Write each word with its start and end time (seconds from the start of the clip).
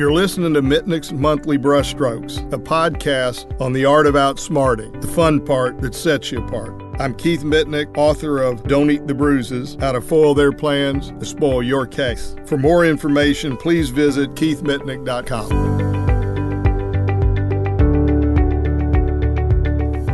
You're 0.00 0.14
listening 0.14 0.54
to 0.54 0.62
Mitnick's 0.62 1.12
Monthly 1.12 1.58
Brushstrokes, 1.58 2.38
a 2.54 2.56
podcast 2.56 3.60
on 3.60 3.74
the 3.74 3.84
art 3.84 4.06
of 4.06 4.14
outsmarting, 4.14 4.98
the 5.02 5.06
fun 5.06 5.44
part 5.44 5.82
that 5.82 5.94
sets 5.94 6.32
you 6.32 6.42
apart. 6.42 6.82
I'm 6.98 7.14
Keith 7.14 7.42
Mitnick, 7.42 7.94
author 7.98 8.38
of 8.38 8.62
Don't 8.64 8.90
Eat 8.90 9.06
the 9.06 9.12
Bruises 9.12 9.76
How 9.78 9.92
to 9.92 10.00
Foil 10.00 10.34
Their 10.34 10.52
Plans 10.52 11.10
to 11.10 11.26
Spoil 11.26 11.62
Your 11.62 11.86
Case. 11.86 12.34
For 12.46 12.56
more 12.56 12.86
information, 12.86 13.58
please 13.58 13.90
visit 13.90 14.30
keithmitnick.com. 14.36 15.79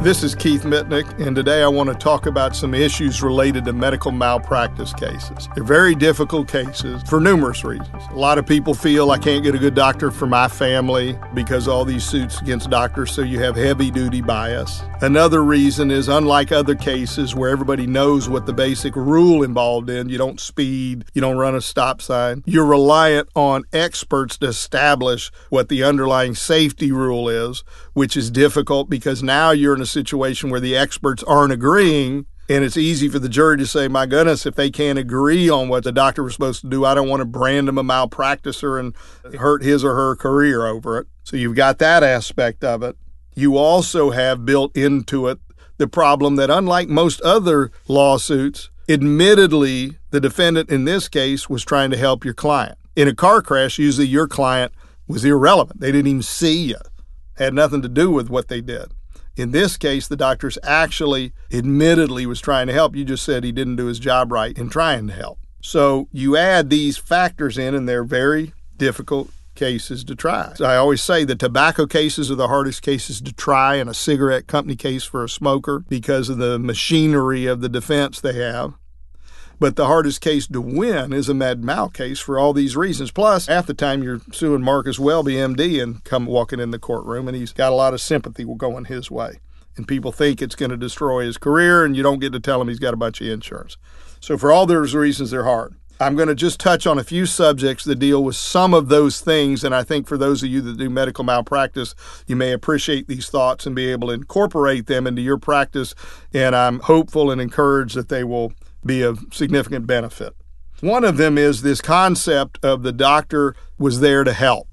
This 0.06 0.22
is 0.22 0.36
Keith 0.36 0.62
Mitnick, 0.62 1.18
and 1.18 1.34
today 1.34 1.64
I 1.64 1.66
want 1.66 1.88
to 1.88 1.94
talk 1.96 2.26
about 2.26 2.54
some 2.54 2.74
issues 2.74 3.24
related 3.24 3.64
to 3.64 3.72
medical 3.72 4.12
malpractice 4.12 4.92
cases. 4.92 5.48
They're 5.56 5.64
very 5.64 5.96
difficult 5.96 6.46
cases 6.46 7.02
for 7.08 7.18
numerous 7.18 7.64
reasons. 7.64 8.04
A 8.12 8.14
lot 8.14 8.38
of 8.38 8.46
people 8.46 8.72
feel 8.72 9.10
I 9.10 9.18
can't 9.18 9.42
get 9.42 9.56
a 9.56 9.58
good 9.58 9.74
doctor 9.74 10.12
for 10.12 10.28
my 10.28 10.46
family 10.46 11.18
because 11.34 11.66
all 11.66 11.84
these 11.84 12.04
suits 12.04 12.40
against 12.40 12.70
doctors, 12.70 13.10
so 13.10 13.22
you 13.22 13.40
have 13.40 13.56
heavy 13.56 13.90
duty 13.90 14.20
bias. 14.20 14.80
Another 15.00 15.42
reason 15.42 15.90
is 15.90 16.06
unlike 16.06 16.52
other 16.52 16.76
cases 16.76 17.34
where 17.34 17.50
everybody 17.50 17.88
knows 17.88 18.28
what 18.28 18.46
the 18.46 18.52
basic 18.52 18.94
rule 18.94 19.42
involved 19.42 19.90
in, 19.90 20.08
you 20.08 20.18
don't 20.18 20.38
speed, 20.38 21.04
you 21.14 21.20
don't 21.20 21.36
run 21.36 21.56
a 21.56 21.60
stop 21.60 22.00
sign, 22.00 22.44
you're 22.46 22.64
reliant 22.64 23.28
on 23.34 23.64
experts 23.72 24.38
to 24.38 24.46
establish 24.46 25.32
what 25.50 25.68
the 25.68 25.82
underlying 25.82 26.36
safety 26.36 26.92
rule 26.92 27.28
is, 27.28 27.64
which 27.96 28.14
is 28.14 28.30
difficult 28.30 28.90
because 28.90 29.22
now 29.22 29.52
you're 29.52 29.74
in 29.74 29.80
a 29.80 29.86
situation 29.86 30.50
where 30.50 30.60
the 30.60 30.76
experts 30.76 31.22
aren't 31.22 31.50
agreeing. 31.50 32.26
And 32.46 32.62
it's 32.62 32.76
easy 32.76 33.08
for 33.08 33.18
the 33.18 33.26
jury 33.30 33.56
to 33.56 33.66
say, 33.66 33.88
my 33.88 34.04
goodness, 34.04 34.44
if 34.44 34.54
they 34.54 34.68
can't 34.70 34.98
agree 34.98 35.48
on 35.48 35.70
what 35.70 35.82
the 35.82 35.92
doctor 35.92 36.22
was 36.22 36.34
supposed 36.34 36.60
to 36.60 36.68
do, 36.68 36.84
I 36.84 36.94
don't 36.94 37.08
want 37.08 37.22
to 37.22 37.24
brand 37.24 37.70
him 37.70 37.78
a 37.78 37.82
malpracticer 37.82 38.78
and 38.78 38.94
hurt 39.36 39.62
his 39.62 39.82
or 39.82 39.94
her 39.94 40.14
career 40.14 40.66
over 40.66 40.98
it. 40.98 41.06
So 41.24 41.38
you've 41.38 41.56
got 41.56 41.78
that 41.78 42.02
aspect 42.02 42.62
of 42.62 42.82
it. 42.82 42.98
You 43.34 43.56
also 43.56 44.10
have 44.10 44.44
built 44.44 44.76
into 44.76 45.28
it 45.28 45.38
the 45.78 45.88
problem 45.88 46.36
that, 46.36 46.50
unlike 46.50 46.90
most 46.90 47.22
other 47.22 47.72
lawsuits, 47.88 48.68
admittedly, 48.90 49.96
the 50.10 50.20
defendant 50.20 50.68
in 50.68 50.84
this 50.84 51.08
case 51.08 51.48
was 51.48 51.64
trying 51.64 51.90
to 51.92 51.96
help 51.96 52.26
your 52.26 52.34
client. 52.34 52.76
In 52.94 53.08
a 53.08 53.14
car 53.14 53.40
crash, 53.40 53.78
usually 53.78 54.06
your 54.06 54.28
client 54.28 54.72
was 55.08 55.24
irrelevant. 55.24 55.80
They 55.80 55.92
didn't 55.92 56.08
even 56.08 56.22
see 56.22 56.64
you, 56.64 56.76
had 57.36 57.54
nothing 57.54 57.82
to 57.82 57.88
do 57.88 58.10
with 58.10 58.28
what 58.30 58.48
they 58.48 58.60
did. 58.60 58.92
In 59.36 59.50
this 59.50 59.76
case, 59.76 60.08
the 60.08 60.16
doctor's 60.16 60.58
actually 60.62 61.32
admittedly 61.52 62.24
was 62.24 62.40
trying 62.40 62.66
to 62.68 62.72
help. 62.72 62.96
You 62.96 63.04
just 63.04 63.24
said 63.24 63.44
he 63.44 63.52
didn't 63.52 63.76
do 63.76 63.86
his 63.86 63.98
job 63.98 64.32
right 64.32 64.56
in 64.56 64.70
trying 64.70 65.06
to 65.08 65.12
help. 65.12 65.38
So 65.60 66.08
you 66.12 66.36
add 66.36 66.70
these 66.70 66.96
factors 66.96 67.58
in, 67.58 67.74
and 67.74 67.88
they're 67.88 68.04
very 68.04 68.54
difficult 68.78 69.30
cases 69.54 70.04
to 70.04 70.14
try. 70.14 70.52
So 70.54 70.64
I 70.64 70.76
always 70.76 71.02
say 71.02 71.24
the 71.24 71.34
tobacco 71.34 71.86
cases 71.86 72.30
are 72.30 72.36
the 72.36 72.48
hardest 72.48 72.82
cases 72.82 73.20
to 73.22 73.32
try, 73.32 73.74
and 73.74 73.90
a 73.90 73.94
cigarette 73.94 74.46
company 74.46 74.76
case 74.76 75.04
for 75.04 75.24
a 75.24 75.28
smoker 75.28 75.80
because 75.88 76.28
of 76.28 76.38
the 76.38 76.58
machinery 76.58 77.46
of 77.46 77.60
the 77.60 77.68
defense 77.68 78.20
they 78.20 78.34
have. 78.34 78.74
But 79.58 79.76
the 79.76 79.86
hardest 79.86 80.20
case 80.20 80.46
to 80.48 80.60
win 80.60 81.12
is 81.12 81.28
a 81.28 81.34
med 81.34 81.64
mal 81.64 81.88
case 81.88 82.18
for 82.18 82.38
all 82.38 82.52
these 82.52 82.76
reasons. 82.76 83.10
Plus, 83.10 83.46
half 83.46 83.66
the 83.66 83.74
time 83.74 84.02
you're 84.02 84.20
suing 84.30 84.62
Marcus 84.62 84.98
Welby, 84.98 85.34
MD, 85.34 85.82
and 85.82 86.04
come 86.04 86.26
walking 86.26 86.60
in 86.60 86.72
the 86.72 86.78
courtroom, 86.78 87.26
and 87.26 87.36
he's 87.36 87.52
got 87.52 87.72
a 87.72 87.76
lot 87.76 87.94
of 87.94 88.00
sympathy 88.00 88.44
going 88.44 88.84
his 88.84 89.10
way. 89.10 89.40
And 89.76 89.88
people 89.88 90.12
think 90.12 90.40
it's 90.40 90.54
going 90.54 90.70
to 90.70 90.76
destroy 90.76 91.24
his 91.24 91.38
career, 91.38 91.84
and 91.84 91.96
you 91.96 92.02
don't 92.02 92.20
get 92.20 92.32
to 92.32 92.40
tell 92.40 92.60
him 92.60 92.68
he's 92.68 92.78
got 92.78 92.94
a 92.94 92.98
bunch 92.98 93.20
of 93.20 93.28
insurance. 93.28 93.76
So, 94.20 94.36
for 94.36 94.52
all 94.52 94.66
those 94.66 94.94
reasons, 94.94 95.30
they're 95.30 95.44
hard. 95.44 95.74
I'm 95.98 96.14
going 96.14 96.28
to 96.28 96.34
just 96.34 96.60
touch 96.60 96.86
on 96.86 96.98
a 96.98 97.04
few 97.04 97.24
subjects 97.24 97.84
that 97.84 97.98
deal 97.98 98.22
with 98.22 98.36
some 98.36 98.74
of 98.74 98.88
those 98.88 99.22
things. 99.22 99.64
And 99.64 99.74
I 99.74 99.82
think 99.82 100.06
for 100.06 100.18
those 100.18 100.42
of 100.42 100.50
you 100.50 100.60
that 100.60 100.76
do 100.76 100.90
medical 100.90 101.24
malpractice, 101.24 101.94
you 102.26 102.36
may 102.36 102.52
appreciate 102.52 103.08
these 103.08 103.30
thoughts 103.30 103.64
and 103.64 103.74
be 103.74 103.90
able 103.90 104.08
to 104.08 104.14
incorporate 104.14 104.86
them 104.86 105.06
into 105.06 105.22
your 105.22 105.38
practice. 105.38 105.94
And 106.34 106.54
I'm 106.54 106.80
hopeful 106.80 107.30
and 107.30 107.40
encouraged 107.40 107.96
that 107.96 108.10
they 108.10 108.24
will 108.24 108.52
be 108.86 109.02
of 109.02 109.24
significant 109.32 109.86
benefit. 109.86 110.34
One 110.80 111.04
of 111.04 111.16
them 111.16 111.38
is 111.38 111.62
this 111.62 111.80
concept 111.80 112.58
of 112.64 112.82
the 112.82 112.92
doctor 112.92 113.54
was 113.78 114.00
there 114.00 114.24
to 114.24 114.32
help. 114.32 114.68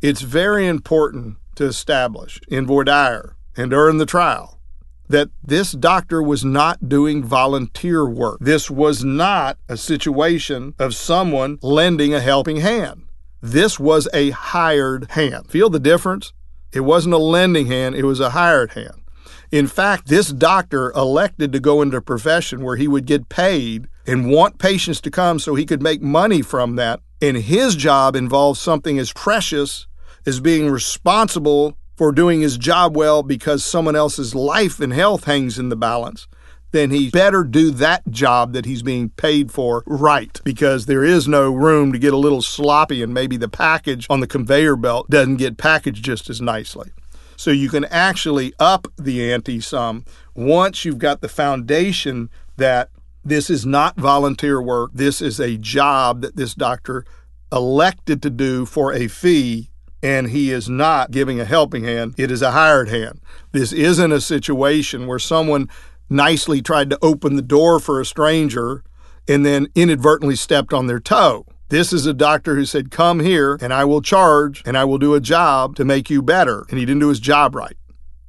It's 0.00 0.20
very 0.20 0.66
important 0.66 1.38
to 1.56 1.64
establish 1.64 2.40
in 2.48 2.66
voir 2.66 2.84
dire 2.84 3.36
and 3.56 3.70
during 3.70 3.98
the 3.98 4.06
trial 4.06 4.60
that 5.08 5.30
this 5.42 5.72
doctor 5.72 6.22
was 6.22 6.44
not 6.44 6.88
doing 6.88 7.22
volunteer 7.22 8.06
work. 8.06 8.38
This 8.40 8.70
was 8.70 9.04
not 9.04 9.58
a 9.68 9.76
situation 9.76 10.74
of 10.78 10.94
someone 10.94 11.58
lending 11.62 12.12
a 12.12 12.20
helping 12.20 12.58
hand. 12.58 13.04
This 13.40 13.78
was 13.78 14.08
a 14.12 14.30
hired 14.30 15.10
hand. 15.12 15.48
Feel 15.48 15.70
the 15.70 15.78
difference? 15.78 16.32
It 16.72 16.80
wasn't 16.80 17.14
a 17.14 17.18
lending 17.18 17.66
hand, 17.66 17.94
it 17.94 18.04
was 18.04 18.20
a 18.20 18.30
hired 18.30 18.72
hand. 18.72 19.02
In 19.52 19.66
fact, 19.66 20.08
this 20.08 20.28
doctor 20.28 20.90
elected 20.92 21.52
to 21.52 21.60
go 21.60 21.82
into 21.82 21.98
a 21.98 22.02
profession 22.02 22.62
where 22.62 22.76
he 22.76 22.88
would 22.88 23.06
get 23.06 23.28
paid 23.28 23.88
and 24.06 24.30
want 24.30 24.58
patients 24.58 25.00
to 25.02 25.10
come 25.10 25.38
so 25.38 25.54
he 25.54 25.66
could 25.66 25.82
make 25.82 26.02
money 26.02 26.42
from 26.42 26.76
that. 26.76 27.00
And 27.22 27.36
his 27.36 27.76
job 27.76 28.16
involves 28.16 28.60
something 28.60 28.98
as 28.98 29.12
precious 29.12 29.86
as 30.26 30.40
being 30.40 30.70
responsible 30.70 31.76
for 31.96 32.12
doing 32.12 32.40
his 32.40 32.58
job 32.58 32.96
well 32.96 33.22
because 33.22 33.64
someone 33.64 33.96
else's 33.96 34.34
life 34.34 34.80
and 34.80 34.92
health 34.92 35.24
hangs 35.24 35.58
in 35.58 35.70
the 35.70 35.76
balance. 35.76 36.26
Then 36.72 36.90
he 36.90 37.10
better 37.10 37.42
do 37.42 37.70
that 37.70 38.10
job 38.10 38.52
that 38.52 38.66
he's 38.66 38.82
being 38.82 39.08
paid 39.10 39.50
for 39.50 39.82
right 39.86 40.38
because 40.44 40.86
there 40.86 41.04
is 41.04 41.26
no 41.26 41.50
room 41.50 41.92
to 41.92 41.98
get 41.98 42.12
a 42.12 42.18
little 42.18 42.42
sloppy 42.42 43.02
and 43.02 43.14
maybe 43.14 43.36
the 43.36 43.48
package 43.48 44.06
on 44.10 44.20
the 44.20 44.26
conveyor 44.26 44.76
belt 44.76 45.08
doesn't 45.08 45.36
get 45.36 45.56
packaged 45.56 46.04
just 46.04 46.28
as 46.28 46.40
nicely. 46.40 46.90
So 47.36 47.50
you 47.50 47.68
can 47.68 47.84
actually 47.86 48.54
up 48.58 48.88
the 48.96 49.32
ante 49.32 49.60
some 49.60 50.04
once 50.34 50.84
you've 50.84 50.98
got 50.98 51.20
the 51.20 51.28
foundation 51.28 52.30
that 52.56 52.90
this 53.24 53.50
is 53.50 53.66
not 53.66 53.96
volunteer 53.96 54.62
work. 54.62 54.90
This 54.94 55.20
is 55.20 55.40
a 55.40 55.56
job 55.56 56.22
that 56.22 56.36
this 56.36 56.54
doctor 56.54 57.04
elected 57.52 58.22
to 58.22 58.30
do 58.30 58.64
for 58.66 58.92
a 58.92 59.08
fee, 59.08 59.70
and 60.02 60.30
he 60.30 60.50
is 60.50 60.68
not 60.68 61.10
giving 61.10 61.40
a 61.40 61.44
helping 61.44 61.84
hand. 61.84 62.14
It 62.16 62.30
is 62.30 62.42
a 62.42 62.52
hired 62.52 62.88
hand. 62.88 63.20
This 63.52 63.72
isn't 63.72 64.12
a 64.12 64.20
situation 64.20 65.06
where 65.06 65.18
someone 65.18 65.68
nicely 66.08 66.62
tried 66.62 66.90
to 66.90 66.98
open 67.02 67.36
the 67.36 67.42
door 67.42 67.80
for 67.80 68.00
a 68.00 68.06
stranger 68.06 68.84
and 69.28 69.44
then 69.44 69.66
inadvertently 69.74 70.36
stepped 70.36 70.72
on 70.72 70.86
their 70.86 71.00
toe. 71.00 71.46
This 71.68 71.92
is 71.92 72.06
a 72.06 72.14
doctor 72.14 72.54
who 72.54 72.64
said, 72.64 72.92
Come 72.92 73.20
here 73.20 73.58
and 73.60 73.72
I 73.72 73.84
will 73.84 74.00
charge 74.00 74.62
and 74.64 74.78
I 74.78 74.84
will 74.84 74.98
do 74.98 75.14
a 75.14 75.20
job 75.20 75.74
to 75.76 75.84
make 75.84 76.08
you 76.08 76.22
better. 76.22 76.64
And 76.70 76.78
he 76.78 76.86
didn't 76.86 77.00
do 77.00 77.08
his 77.08 77.18
job 77.18 77.56
right. 77.56 77.76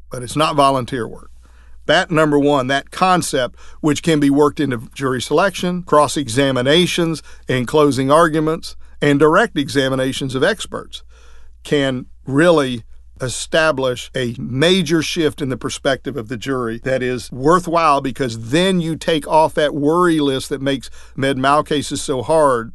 But 0.09 0.23
it's 0.23 0.35
not 0.35 0.55
volunteer 0.55 1.07
work. 1.07 1.29
That 1.85 2.09
number 2.09 2.39
one, 2.39 2.67
that 2.67 2.91
concept, 2.91 3.57
which 3.79 4.01
can 4.01 4.19
be 4.19 4.29
worked 4.29 4.59
into 4.59 4.89
jury 4.93 5.21
selection, 5.21 5.83
cross 5.83 6.17
examinations, 6.17 7.21
and 7.47 7.67
closing 7.67 8.11
arguments, 8.11 8.75
and 9.01 9.19
direct 9.19 9.57
examinations 9.57 10.35
of 10.35 10.43
experts, 10.43 11.03
can 11.63 12.07
really 12.25 12.83
establish 13.21 14.11
a 14.15 14.35
major 14.37 15.01
shift 15.01 15.41
in 15.41 15.49
the 15.49 15.57
perspective 15.57 16.17
of 16.17 16.27
the 16.27 16.37
jury 16.37 16.79
that 16.79 17.01
is 17.01 17.31
worthwhile 17.31 18.01
because 18.01 18.49
then 18.49 18.79
you 18.79 18.95
take 18.95 19.27
off 19.27 19.53
that 19.53 19.73
worry 19.73 20.19
list 20.19 20.49
that 20.49 20.61
makes 20.61 20.89
med 21.15 21.37
mal 21.37 21.63
cases 21.63 22.01
so 22.01 22.21
hard 22.21 22.73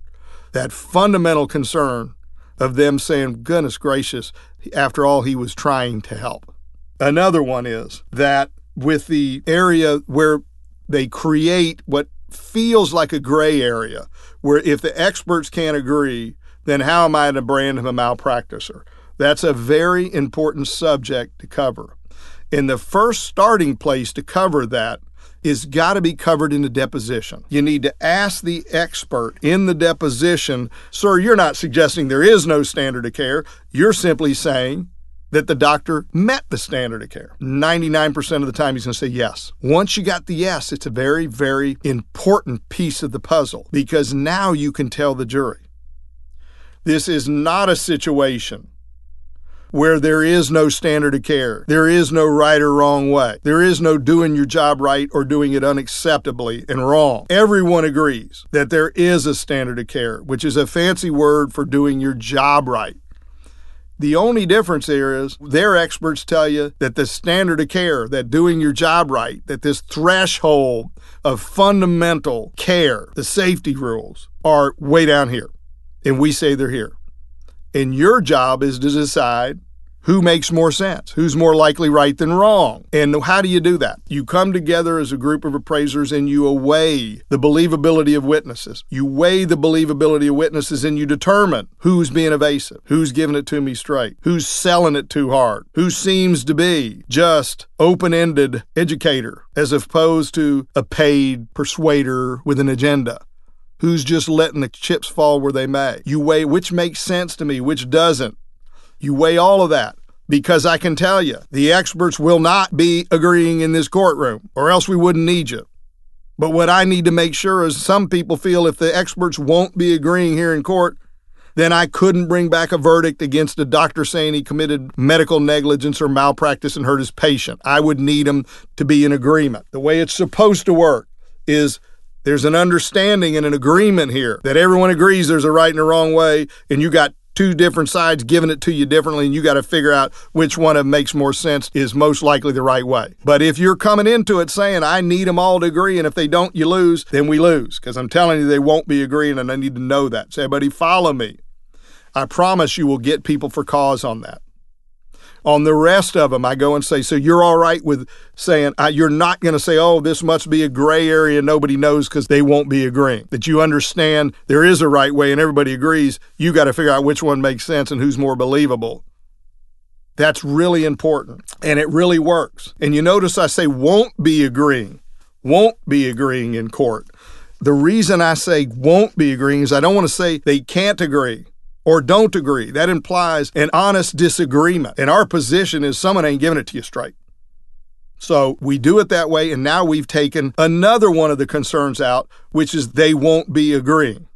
that 0.52 0.72
fundamental 0.72 1.46
concern 1.46 2.14
of 2.58 2.76
them 2.76 2.98
saying, 2.98 3.42
goodness 3.42 3.78
gracious, 3.78 4.32
after 4.74 5.04
all, 5.04 5.22
he 5.22 5.34
was 5.34 5.54
trying 5.54 6.00
to 6.02 6.16
help. 6.16 6.54
Another 7.00 7.42
one 7.42 7.66
is 7.66 8.04
that 8.12 8.50
with 8.76 9.06
the 9.08 9.42
area 9.46 9.98
where 10.06 10.40
they 10.88 11.06
create 11.06 11.82
what 11.86 12.08
feels 12.30 12.92
like 12.92 13.12
a 13.12 13.20
gray 13.20 13.60
area, 13.60 14.08
where 14.40 14.58
if 14.58 14.80
the 14.80 14.98
experts 15.00 15.50
can't 15.50 15.76
agree, 15.76 16.36
then 16.64 16.80
how 16.80 17.04
am 17.04 17.14
I 17.14 17.30
to 17.32 17.42
brand 17.42 17.78
him 17.78 17.86
a 17.86 17.92
malpracticer? 17.92 18.82
That's 19.18 19.44
a 19.44 19.52
very 19.52 20.12
important 20.12 20.68
subject 20.68 21.38
to 21.40 21.46
cover. 21.46 21.96
In 22.50 22.66
the 22.66 22.78
first 22.78 23.24
starting 23.24 23.76
place 23.76 24.12
to 24.12 24.22
cover 24.22 24.66
that 24.66 25.00
is 25.42 25.66
got 25.66 25.94
to 25.94 26.00
be 26.00 26.14
covered 26.14 26.52
in 26.52 26.62
the 26.62 26.68
deposition. 26.68 27.44
You 27.48 27.62
need 27.62 27.82
to 27.82 28.02
ask 28.02 28.42
the 28.42 28.64
expert 28.70 29.34
in 29.42 29.66
the 29.66 29.74
deposition, 29.74 30.70
sir, 30.90 31.18
you're 31.18 31.36
not 31.36 31.56
suggesting 31.56 32.08
there 32.08 32.22
is 32.22 32.46
no 32.46 32.62
standard 32.62 33.06
of 33.06 33.12
care. 33.12 33.44
You're 33.70 33.92
simply 33.92 34.34
saying 34.34 34.88
that 35.30 35.46
the 35.46 35.54
doctor 35.54 36.04
met 36.12 36.44
the 36.50 36.58
standard 36.58 37.02
of 37.02 37.10
care. 37.10 37.36
99% 37.40 38.36
of 38.36 38.46
the 38.46 38.52
time, 38.52 38.74
he's 38.74 38.84
going 38.84 38.92
to 38.92 38.98
say 38.98 39.06
yes. 39.06 39.52
Once 39.62 39.96
you 39.96 40.02
got 40.02 40.26
the 40.26 40.34
yes, 40.34 40.72
it's 40.72 40.86
a 40.86 40.90
very, 40.90 41.26
very 41.26 41.76
important 41.82 42.68
piece 42.68 43.02
of 43.02 43.12
the 43.12 43.20
puzzle 43.20 43.66
because 43.72 44.12
now 44.12 44.52
you 44.52 44.70
can 44.70 44.90
tell 44.90 45.14
the 45.14 45.26
jury. 45.26 45.60
This 46.84 47.08
is 47.08 47.28
not 47.28 47.68
a 47.68 47.76
situation 47.76 48.68
where 49.72 49.98
there 49.98 50.22
is 50.22 50.50
no 50.50 50.68
standard 50.68 51.14
of 51.14 51.22
care. 51.22 51.64
There 51.66 51.88
is 51.88 52.12
no 52.12 52.26
right 52.26 52.60
or 52.60 52.72
wrong 52.72 53.10
way. 53.10 53.38
There 53.42 53.62
is 53.62 53.80
no 53.80 53.98
doing 53.98 54.36
your 54.36 54.44
job 54.44 54.80
right 54.80 55.08
or 55.12 55.24
doing 55.24 55.54
it 55.54 55.62
unacceptably 55.62 56.68
and 56.68 56.86
wrong. 56.86 57.26
Everyone 57.28 57.84
agrees 57.84 58.44
that 58.52 58.70
there 58.70 58.90
is 58.90 59.26
a 59.26 59.34
standard 59.34 59.78
of 59.78 59.86
care, 59.86 60.22
which 60.22 60.44
is 60.44 60.56
a 60.56 60.66
fancy 60.66 61.10
word 61.10 61.52
for 61.52 61.64
doing 61.64 62.00
your 62.00 62.14
job 62.14 62.68
right. 62.68 62.96
The 63.98 64.14
only 64.14 64.46
difference 64.46 64.86
here 64.86 65.14
is 65.14 65.38
their 65.40 65.76
experts 65.76 66.24
tell 66.24 66.48
you 66.48 66.72
that 66.78 66.94
the 66.94 67.06
standard 67.06 67.60
of 67.60 67.68
care, 67.68 68.08
that 68.08 68.30
doing 68.30 68.60
your 68.60 68.72
job 68.72 69.10
right, 69.10 69.46
that 69.46 69.62
this 69.62 69.80
threshold 69.80 70.90
of 71.24 71.40
fundamental 71.40 72.52
care, 72.56 73.08
the 73.14 73.24
safety 73.24 73.74
rules, 73.74 74.28
are 74.44 74.74
way 74.78 75.06
down 75.06 75.30
here. 75.30 75.50
And 76.04 76.18
we 76.18 76.32
say 76.32 76.54
they're 76.54 76.70
here. 76.70 76.92
And 77.74 77.94
your 77.94 78.20
job 78.20 78.62
is 78.62 78.78
to 78.78 78.90
decide 78.90 79.60
who 80.02 80.20
makes 80.20 80.50
more 80.50 80.72
sense? 80.72 81.12
Who's 81.12 81.36
more 81.36 81.54
likely 81.54 81.88
right 81.88 82.16
than 82.16 82.32
wrong? 82.32 82.84
And 82.92 83.22
how 83.22 83.40
do 83.40 83.48
you 83.48 83.60
do 83.60 83.78
that? 83.78 84.00
You 84.08 84.24
come 84.24 84.52
together 84.52 84.98
as 84.98 85.12
a 85.12 85.16
group 85.16 85.44
of 85.44 85.54
appraisers 85.54 86.10
and 86.10 86.28
you 86.28 86.50
weigh 86.50 87.20
the 87.28 87.38
believability 87.38 88.16
of 88.16 88.24
witnesses. 88.24 88.84
You 88.88 89.06
weigh 89.06 89.44
the 89.44 89.56
believability 89.56 90.28
of 90.28 90.34
witnesses 90.34 90.84
and 90.84 90.98
you 90.98 91.06
determine 91.06 91.68
who's 91.78 92.10
being 92.10 92.32
evasive, 92.32 92.78
who's 92.86 93.12
giving 93.12 93.36
it 93.36 93.46
to 93.46 93.60
me 93.60 93.74
straight, 93.74 94.16
who's 94.22 94.48
selling 94.48 94.96
it 94.96 95.08
too 95.08 95.30
hard, 95.30 95.66
who 95.74 95.88
seems 95.88 96.44
to 96.44 96.54
be 96.54 97.04
just 97.08 97.68
open 97.78 98.12
ended 98.12 98.64
educator 98.74 99.44
as 99.54 99.70
opposed 99.70 100.34
to 100.34 100.66
a 100.74 100.82
paid 100.82 101.52
persuader 101.54 102.40
with 102.44 102.58
an 102.58 102.68
agenda 102.68 103.20
who's 103.82 104.04
just 104.04 104.28
letting 104.28 104.60
the 104.60 104.68
chips 104.68 105.08
fall 105.08 105.40
where 105.40 105.50
they 105.50 105.66
may. 105.66 106.00
You 106.04 106.20
weigh 106.20 106.44
which 106.44 106.70
makes 106.70 107.00
sense 107.00 107.34
to 107.36 107.44
me, 107.44 107.60
which 107.60 107.90
doesn't. 107.90 108.38
You 109.00 109.12
weigh 109.12 109.36
all 109.36 109.60
of 109.60 109.70
that 109.70 109.96
because 110.28 110.64
I 110.64 110.78
can 110.78 110.94
tell 110.94 111.20
you 111.20 111.38
the 111.50 111.72
experts 111.72 112.16
will 112.16 112.38
not 112.38 112.76
be 112.76 113.08
agreeing 113.10 113.60
in 113.60 113.72
this 113.72 113.88
courtroom, 113.88 114.50
or 114.54 114.70
else 114.70 114.88
we 114.88 114.94
wouldn't 114.94 115.24
need 115.24 115.50
you. 115.50 115.66
But 116.38 116.50
what 116.50 116.70
I 116.70 116.84
need 116.84 117.04
to 117.06 117.10
make 117.10 117.34
sure 117.34 117.66
is 117.66 117.76
some 117.76 118.08
people 118.08 118.36
feel 118.36 118.68
if 118.68 118.78
the 118.78 118.96
experts 118.96 119.36
won't 119.36 119.76
be 119.76 119.94
agreeing 119.94 120.36
here 120.36 120.54
in 120.54 120.62
court, 120.62 120.96
then 121.56 121.72
I 121.72 121.86
couldn't 121.86 122.28
bring 122.28 122.48
back 122.48 122.70
a 122.70 122.78
verdict 122.78 123.20
against 123.20 123.58
a 123.58 123.64
doctor 123.64 124.04
saying 124.04 124.34
he 124.34 124.44
committed 124.44 124.96
medical 124.96 125.40
negligence 125.40 126.00
or 126.00 126.08
malpractice 126.08 126.76
and 126.76 126.86
hurt 126.86 126.98
his 127.00 127.10
patient. 127.10 127.60
I 127.64 127.80
would 127.80 127.98
need 127.98 128.28
them 128.28 128.46
to 128.76 128.84
be 128.84 129.04
in 129.04 129.10
agreement. 129.10 129.66
The 129.72 129.80
way 129.80 130.00
it's 130.00 130.14
supposed 130.14 130.66
to 130.66 130.72
work 130.72 131.08
is 131.48 131.80
there's 132.24 132.44
an 132.44 132.54
understanding 132.54 133.36
and 133.36 133.44
an 133.44 133.54
agreement 133.54 134.12
here 134.12 134.40
that 134.44 134.56
everyone 134.56 134.90
agrees 134.90 135.28
there's 135.28 135.44
a 135.44 135.52
right 135.52 135.70
and 135.70 135.78
a 135.78 135.84
wrong 135.84 136.12
way, 136.12 136.46
and 136.70 136.80
you 136.80 136.90
got 136.90 137.14
two 137.34 137.54
different 137.54 137.88
sides 137.88 138.24
giving 138.24 138.50
it 138.50 138.60
to 138.60 138.72
you 138.72 138.86
differently, 138.86 139.26
and 139.26 139.34
you 139.34 139.42
got 139.42 139.54
to 139.54 139.62
figure 139.62 139.92
out 139.92 140.12
which 140.32 140.58
one 140.58 140.76
of 140.76 140.86
makes 140.86 141.14
more 141.14 141.32
sense 141.32 141.70
is 141.74 141.94
most 141.94 142.22
likely 142.22 142.52
the 142.52 142.62
right 142.62 142.84
way. 142.84 143.14
But 143.24 143.42
if 143.42 143.58
you're 143.58 143.76
coming 143.76 144.06
into 144.06 144.40
it 144.40 144.50
saying, 144.50 144.82
I 144.82 145.00
need 145.00 145.24
them 145.24 145.38
all 145.38 145.60
to 145.60 145.66
agree, 145.66 145.98
and 145.98 146.06
if 146.06 146.14
they 146.14 146.28
don't, 146.28 146.54
you 146.54 146.68
lose, 146.68 147.04
then 147.06 147.26
we 147.26 147.38
lose. 147.38 147.78
Because 147.78 147.96
I'm 147.96 148.08
telling 148.08 148.40
you, 148.40 148.46
they 148.46 148.58
won't 148.58 148.86
be 148.86 149.02
agreeing, 149.02 149.38
and 149.38 149.50
I 149.50 149.56
need 149.56 149.74
to 149.74 149.80
know 149.80 150.08
that. 150.08 150.32
Say, 150.32 150.46
buddy, 150.46 150.68
follow 150.68 151.12
me. 151.12 151.38
I 152.14 152.26
promise 152.26 152.76
you 152.76 152.86
will 152.86 152.98
get 152.98 153.24
people 153.24 153.48
for 153.48 153.64
cause 153.64 154.04
on 154.04 154.20
that. 154.20 154.42
On 155.44 155.64
the 155.64 155.74
rest 155.74 156.16
of 156.16 156.30
them, 156.30 156.44
I 156.44 156.54
go 156.54 156.76
and 156.76 156.84
say, 156.84 157.02
so 157.02 157.16
you're 157.16 157.42
all 157.42 157.56
right 157.56 157.84
with 157.84 158.08
saying, 158.36 158.74
uh, 158.78 158.90
you're 158.92 159.10
not 159.10 159.40
going 159.40 159.54
to 159.54 159.58
say, 159.58 159.76
oh, 159.76 160.00
this 160.00 160.22
must 160.22 160.48
be 160.48 160.62
a 160.62 160.68
gray 160.68 161.08
area 161.08 161.42
nobody 161.42 161.76
knows 161.76 162.08
because 162.08 162.28
they 162.28 162.42
won't 162.42 162.68
be 162.68 162.86
agreeing. 162.86 163.26
That 163.30 163.46
you 163.48 163.60
understand 163.60 164.34
there 164.46 164.64
is 164.64 164.80
a 164.80 164.88
right 164.88 165.12
way 165.12 165.32
and 165.32 165.40
everybody 165.40 165.74
agrees. 165.74 166.20
You 166.36 166.52
got 166.52 166.64
to 166.64 166.72
figure 166.72 166.92
out 166.92 167.04
which 167.04 167.22
one 167.22 167.40
makes 167.40 167.64
sense 167.64 167.90
and 167.90 168.00
who's 168.00 168.16
more 168.16 168.36
believable. 168.36 169.04
That's 170.14 170.44
really 170.44 170.84
important 170.84 171.42
and 171.62 171.80
it 171.80 171.88
really 171.88 172.18
works. 172.18 172.74
And 172.80 172.94
you 172.94 173.02
notice 173.02 173.38
I 173.38 173.46
say 173.48 173.66
won't 173.66 174.22
be 174.22 174.44
agreeing, 174.44 175.00
won't 175.42 175.76
be 175.88 176.08
agreeing 176.08 176.54
in 176.54 176.68
court. 176.68 177.06
The 177.60 177.72
reason 177.72 178.20
I 178.20 178.34
say 178.34 178.66
won't 178.66 179.16
be 179.16 179.32
agreeing 179.32 179.62
is 179.62 179.72
I 179.72 179.80
don't 179.80 179.94
want 179.94 180.06
to 180.06 180.12
say 180.12 180.38
they 180.38 180.60
can't 180.60 181.00
agree 181.00 181.46
or 181.84 182.00
don't 182.00 182.34
agree. 182.36 182.70
That 182.70 182.88
implies 182.88 183.50
an 183.54 183.70
honest 183.72 184.16
disagreement. 184.16 184.98
And 184.98 185.10
our 185.10 185.26
position 185.26 185.84
is 185.84 185.98
someone 185.98 186.24
ain't 186.24 186.40
giving 186.40 186.58
it 186.58 186.66
to 186.68 186.76
you 186.76 186.82
straight. 186.82 187.14
So 188.18 188.56
we 188.60 188.78
do 188.78 189.00
it 189.00 189.08
that 189.08 189.30
way, 189.30 189.50
and 189.50 189.64
now 189.64 189.84
we've 189.84 190.06
taken 190.06 190.54
another 190.56 191.10
one 191.10 191.32
of 191.32 191.38
the 191.38 191.46
concerns 191.46 192.00
out, 192.00 192.28
which 192.50 192.72
is 192.72 192.92
they 192.92 193.14
won't 193.14 193.52
be 193.52 193.74
agreeing. 193.74 194.28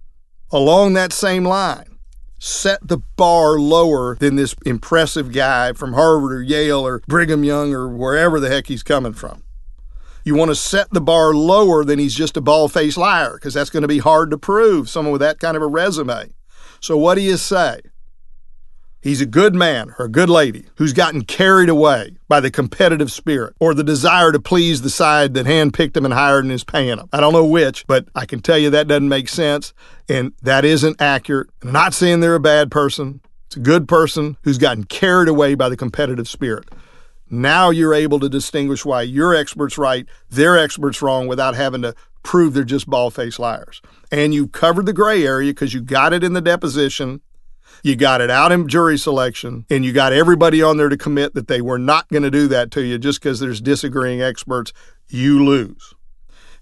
Along 0.50 0.94
that 0.94 1.12
same 1.12 1.44
line, 1.44 1.98
set 2.40 2.80
the 2.82 2.98
bar 3.16 3.60
lower 3.60 4.16
than 4.16 4.34
this 4.34 4.56
impressive 4.66 5.32
guy 5.32 5.72
from 5.72 5.92
Harvard 5.92 6.32
or 6.32 6.42
Yale 6.42 6.84
or 6.84 7.00
Brigham 7.06 7.44
Young 7.44 7.72
or 7.72 7.88
wherever 7.88 8.40
the 8.40 8.48
heck 8.48 8.66
he's 8.66 8.82
coming 8.82 9.12
from. 9.12 9.44
You 10.24 10.34
want 10.34 10.50
to 10.50 10.56
set 10.56 10.90
the 10.90 11.00
bar 11.00 11.32
lower 11.32 11.84
than 11.84 12.00
he's 12.00 12.14
just 12.14 12.36
a 12.36 12.40
bald 12.40 12.72
faced 12.72 12.96
liar, 12.96 13.34
because 13.34 13.54
that's 13.54 13.70
going 13.70 13.82
to 13.82 13.88
be 13.88 13.98
hard 13.98 14.32
to 14.32 14.38
prove, 14.38 14.90
someone 14.90 15.12
with 15.12 15.20
that 15.20 15.38
kind 15.38 15.56
of 15.56 15.62
a 15.62 15.68
resume. 15.68 16.32
So, 16.80 16.96
what 16.96 17.14
do 17.16 17.20
you 17.20 17.36
say? 17.36 17.80
He's 19.06 19.20
a 19.20 19.26
good 19.26 19.54
man 19.54 19.94
or 20.00 20.06
a 20.06 20.10
good 20.10 20.28
lady 20.28 20.64
who's 20.78 20.92
gotten 20.92 21.22
carried 21.22 21.68
away 21.68 22.16
by 22.26 22.40
the 22.40 22.50
competitive 22.50 23.12
spirit 23.12 23.54
or 23.60 23.72
the 23.72 23.84
desire 23.84 24.32
to 24.32 24.40
please 24.40 24.82
the 24.82 24.90
side 24.90 25.34
that 25.34 25.46
handpicked 25.46 25.96
him 25.96 26.04
and 26.04 26.12
hired 26.12 26.44
and 26.44 26.52
is 26.52 26.64
paying 26.64 26.98
him. 26.98 27.08
I 27.12 27.20
don't 27.20 27.32
know 27.32 27.44
which, 27.44 27.86
but 27.86 28.08
I 28.16 28.26
can 28.26 28.40
tell 28.40 28.58
you 28.58 28.68
that 28.70 28.88
doesn't 28.88 29.08
make 29.08 29.28
sense 29.28 29.72
and 30.08 30.32
that 30.42 30.64
isn't 30.64 31.00
accurate. 31.00 31.50
I'm 31.62 31.70
not 31.70 31.94
saying 31.94 32.18
they're 32.18 32.34
a 32.34 32.40
bad 32.40 32.68
person. 32.72 33.20
It's 33.46 33.56
a 33.56 33.60
good 33.60 33.86
person 33.86 34.38
who's 34.42 34.58
gotten 34.58 34.82
carried 34.82 35.28
away 35.28 35.54
by 35.54 35.68
the 35.68 35.76
competitive 35.76 36.26
spirit. 36.26 36.68
Now 37.28 37.70
you're 37.70 37.94
able 37.94 38.20
to 38.20 38.28
distinguish 38.28 38.84
why 38.84 39.02
your 39.02 39.34
expert's 39.34 39.78
right, 39.78 40.06
their 40.30 40.56
expert's 40.56 41.02
wrong 41.02 41.26
without 41.26 41.54
having 41.54 41.82
to 41.82 41.94
prove 42.22 42.54
they're 42.54 42.64
just 42.64 42.88
bald 42.88 43.14
faced 43.14 43.38
liars. 43.38 43.80
And 44.10 44.34
you've 44.34 44.52
covered 44.52 44.86
the 44.86 44.92
gray 44.92 45.24
area 45.24 45.50
because 45.50 45.74
you 45.74 45.80
got 45.80 46.12
it 46.12 46.24
in 46.24 46.32
the 46.32 46.40
deposition, 46.40 47.20
you 47.82 47.96
got 47.96 48.20
it 48.20 48.30
out 48.30 48.52
in 48.52 48.68
jury 48.68 48.98
selection, 48.98 49.64
and 49.70 49.84
you 49.84 49.92
got 49.92 50.12
everybody 50.12 50.62
on 50.62 50.76
there 50.76 50.88
to 50.88 50.96
commit 50.96 51.34
that 51.34 51.48
they 51.48 51.60
were 51.60 51.78
not 51.78 52.08
going 52.08 52.22
to 52.22 52.30
do 52.30 52.48
that 52.48 52.70
to 52.72 52.82
you 52.82 52.98
just 52.98 53.20
because 53.20 53.40
there's 53.40 53.60
disagreeing 53.60 54.22
experts. 54.22 54.72
You 55.08 55.44
lose. 55.44 55.94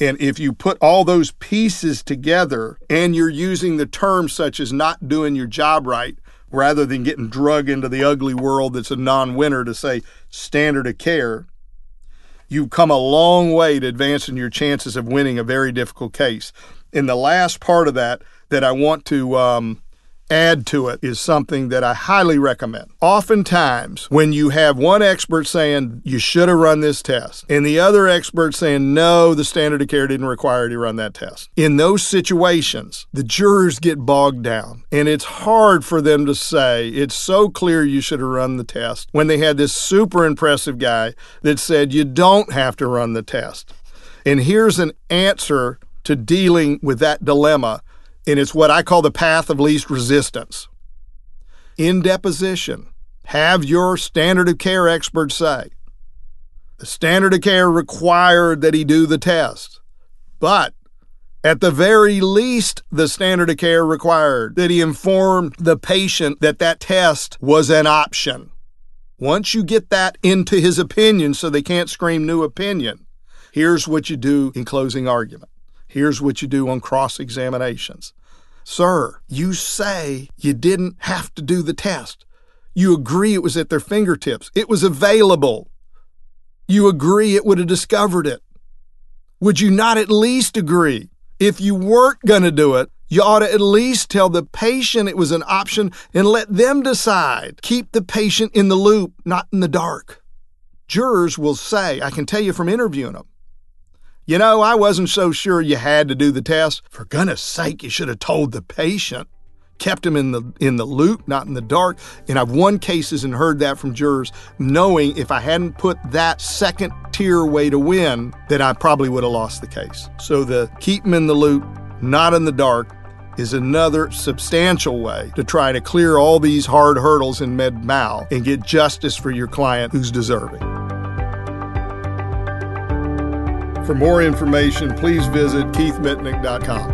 And 0.00 0.20
if 0.20 0.38
you 0.38 0.52
put 0.52 0.76
all 0.80 1.04
those 1.04 1.30
pieces 1.32 2.02
together 2.02 2.78
and 2.90 3.14
you're 3.14 3.30
using 3.30 3.76
the 3.76 3.86
terms 3.86 4.32
such 4.32 4.60
as 4.60 4.72
not 4.72 5.08
doing 5.08 5.36
your 5.36 5.46
job 5.46 5.86
right, 5.86 6.18
rather 6.54 6.86
than 6.86 7.02
getting 7.02 7.28
drug 7.28 7.68
into 7.68 7.88
the 7.88 8.04
ugly 8.04 8.34
world 8.34 8.74
that's 8.74 8.90
a 8.90 8.96
non 8.96 9.34
winner 9.34 9.64
to 9.64 9.74
say 9.74 10.02
standard 10.30 10.86
of 10.86 10.98
care, 10.98 11.46
you've 12.48 12.70
come 12.70 12.90
a 12.90 12.96
long 12.96 13.52
way 13.52 13.80
to 13.80 13.86
advancing 13.86 14.36
your 14.36 14.50
chances 14.50 14.96
of 14.96 15.06
winning 15.06 15.38
a 15.38 15.44
very 15.44 15.72
difficult 15.72 16.12
case. 16.12 16.52
In 16.92 17.06
the 17.06 17.16
last 17.16 17.60
part 17.60 17.88
of 17.88 17.94
that, 17.94 18.22
that 18.50 18.62
I 18.62 18.70
want 18.72 19.04
to 19.06 19.36
um, 19.36 19.82
add 20.30 20.66
to 20.66 20.88
it 20.88 21.00
is 21.02 21.20
something 21.20 21.68
that 21.68 21.84
I 21.84 21.94
highly 21.94 22.38
recommend. 22.38 22.90
Oftentimes, 23.00 24.10
when 24.10 24.32
you 24.32 24.50
have 24.50 24.76
one 24.76 25.02
expert 25.02 25.46
saying 25.46 26.02
you 26.04 26.18
should 26.18 26.48
have 26.48 26.58
run 26.58 26.80
this 26.80 27.02
test, 27.02 27.44
and 27.48 27.64
the 27.64 27.78
other 27.78 28.08
expert 28.08 28.54
saying 28.54 28.94
no, 28.94 29.34
the 29.34 29.44
standard 29.44 29.82
of 29.82 29.88
care 29.88 30.06
didn't 30.06 30.26
require 30.26 30.64
you 30.64 30.70
to 30.70 30.78
run 30.78 30.96
that 30.96 31.14
test, 31.14 31.50
in 31.56 31.76
those 31.76 32.02
situations, 32.02 33.06
the 33.12 33.24
jurors 33.24 33.78
get 33.78 34.06
bogged 34.06 34.42
down, 34.42 34.84
and 34.90 35.08
it's 35.08 35.24
hard 35.24 35.84
for 35.84 36.00
them 36.00 36.26
to 36.26 36.34
say 36.34 36.88
it's 36.88 37.14
so 37.14 37.48
clear 37.48 37.84
you 37.84 38.00
should 38.00 38.20
have 38.20 38.28
run 38.28 38.56
the 38.56 38.64
test 38.64 39.08
when 39.12 39.26
they 39.26 39.38
had 39.38 39.56
this 39.56 39.74
super 39.74 40.24
impressive 40.24 40.78
guy 40.78 41.14
that 41.42 41.58
said 41.58 41.92
you 41.92 42.04
don't 42.04 42.52
have 42.52 42.76
to 42.76 42.86
run 42.86 43.12
the 43.12 43.22
test. 43.22 43.72
And 44.26 44.40
here's 44.40 44.78
an 44.78 44.92
answer 45.10 45.78
to 46.04 46.16
dealing 46.16 46.78
with 46.82 46.98
that 47.00 47.24
dilemma 47.24 47.82
and 48.26 48.38
it's 48.38 48.54
what 48.54 48.70
I 48.70 48.82
call 48.82 49.02
the 49.02 49.10
path 49.10 49.50
of 49.50 49.60
least 49.60 49.90
resistance. 49.90 50.68
In 51.76 52.02
deposition, 52.02 52.88
have 53.26 53.64
your 53.64 53.96
standard 53.96 54.48
of 54.48 54.58
care 54.58 54.88
expert 54.88 55.32
say, 55.32 55.70
the 56.78 56.86
standard 56.86 57.34
of 57.34 57.40
care 57.40 57.70
required 57.70 58.60
that 58.60 58.74
he 58.74 58.84
do 58.84 59.06
the 59.06 59.18
test, 59.18 59.80
but 60.40 60.74
at 61.44 61.60
the 61.60 61.70
very 61.70 62.22
least, 62.22 62.82
the 62.90 63.06
standard 63.06 63.50
of 63.50 63.58
care 63.58 63.84
required 63.84 64.56
that 64.56 64.70
he 64.70 64.80
inform 64.80 65.52
the 65.58 65.76
patient 65.76 66.40
that 66.40 66.58
that 66.58 66.80
test 66.80 67.36
was 67.40 67.68
an 67.68 67.86
option. 67.86 68.50
Once 69.18 69.52
you 69.52 69.62
get 69.62 69.90
that 69.90 70.16
into 70.22 70.56
his 70.56 70.78
opinion 70.78 71.34
so 71.34 71.50
they 71.50 71.62
can't 71.62 71.90
scream 71.90 72.24
new 72.26 72.42
opinion, 72.42 73.06
here's 73.52 73.86
what 73.86 74.08
you 74.08 74.16
do 74.16 74.52
in 74.54 74.64
closing 74.64 75.06
argument. 75.06 75.50
Here's 75.94 76.20
what 76.20 76.42
you 76.42 76.48
do 76.48 76.68
on 76.68 76.80
cross 76.80 77.20
examinations. 77.20 78.14
Sir, 78.64 79.20
you 79.28 79.52
say 79.52 80.28
you 80.36 80.52
didn't 80.52 80.96
have 81.02 81.32
to 81.36 81.40
do 81.40 81.62
the 81.62 81.72
test. 81.72 82.26
You 82.74 82.92
agree 82.94 83.34
it 83.34 83.44
was 83.44 83.56
at 83.56 83.70
their 83.70 83.78
fingertips. 83.78 84.50
It 84.56 84.68
was 84.68 84.82
available. 84.82 85.70
You 86.66 86.88
agree 86.88 87.36
it 87.36 87.46
would 87.46 87.58
have 87.58 87.68
discovered 87.68 88.26
it. 88.26 88.42
Would 89.38 89.60
you 89.60 89.70
not 89.70 89.96
at 89.96 90.10
least 90.10 90.56
agree? 90.56 91.10
If 91.38 91.60
you 91.60 91.76
weren't 91.76 92.22
going 92.26 92.42
to 92.42 92.50
do 92.50 92.74
it, 92.74 92.90
you 93.06 93.22
ought 93.22 93.38
to 93.38 93.52
at 93.52 93.60
least 93.60 94.10
tell 94.10 94.28
the 94.28 94.42
patient 94.42 95.08
it 95.08 95.16
was 95.16 95.30
an 95.30 95.44
option 95.46 95.92
and 96.12 96.26
let 96.26 96.52
them 96.52 96.82
decide. 96.82 97.62
Keep 97.62 97.92
the 97.92 98.02
patient 98.02 98.50
in 98.52 98.66
the 98.66 98.74
loop, 98.74 99.12
not 99.24 99.46
in 99.52 99.60
the 99.60 99.68
dark. 99.68 100.24
Jurors 100.88 101.38
will 101.38 101.54
say, 101.54 102.00
I 102.00 102.10
can 102.10 102.26
tell 102.26 102.40
you 102.40 102.52
from 102.52 102.68
interviewing 102.68 103.12
them, 103.12 103.28
you 104.26 104.38
know, 104.38 104.62
I 104.62 104.74
wasn't 104.74 105.10
so 105.10 105.32
sure 105.32 105.60
you 105.60 105.76
had 105.76 106.08
to 106.08 106.14
do 106.14 106.30
the 106.30 106.42
test. 106.42 106.82
For 106.88 107.04
goodness 107.04 107.42
sake, 107.42 107.82
you 107.82 107.90
should 107.90 108.08
have 108.08 108.18
told 108.20 108.52
the 108.52 108.62
patient. 108.62 109.28
kept 109.78 110.06
him 110.06 110.16
in 110.16 110.32
the 110.32 110.42
in 110.60 110.76
the 110.76 110.84
loop, 110.84 111.26
not 111.26 111.46
in 111.46 111.54
the 111.54 111.60
dark. 111.60 111.98
And 112.28 112.38
I've 112.38 112.50
won 112.50 112.78
cases 112.78 113.24
and 113.24 113.34
heard 113.34 113.58
that 113.58 113.78
from 113.78 113.92
jurors, 113.92 114.32
knowing 114.58 115.16
if 115.16 115.30
I 115.30 115.40
hadn't 115.40 115.78
put 115.78 115.98
that 116.10 116.40
second 116.40 116.92
tier 117.12 117.44
way 117.44 117.68
to 117.70 117.78
win, 117.78 118.32
that 118.48 118.62
I 118.62 118.72
probably 118.72 119.08
would 119.08 119.24
have 119.24 119.32
lost 119.32 119.60
the 119.60 119.66
case. 119.66 120.08
So 120.18 120.44
the 120.44 120.70
keep 120.80 121.02
them 121.02 121.14
in 121.14 121.26
the 121.26 121.34
loop, 121.34 121.64
not 122.00 122.34
in 122.34 122.44
the 122.44 122.52
dark, 122.52 122.96
is 123.36 123.52
another 123.52 124.10
substantial 124.10 125.00
way 125.00 125.32
to 125.34 125.42
try 125.44 125.72
to 125.72 125.80
clear 125.80 126.16
all 126.16 126.38
these 126.38 126.66
hard 126.66 126.96
hurdles 126.96 127.40
in 127.40 127.56
med 127.56 127.84
mal 127.84 128.26
and 128.30 128.44
get 128.44 128.62
justice 128.62 129.16
for 129.16 129.30
your 129.32 129.48
client 129.48 129.92
who's 129.92 130.10
deserving. 130.12 130.73
For 133.84 133.94
more 133.94 134.22
information, 134.22 134.94
please 134.94 135.26
visit 135.26 135.66
keithmitnick.com. 135.72 136.93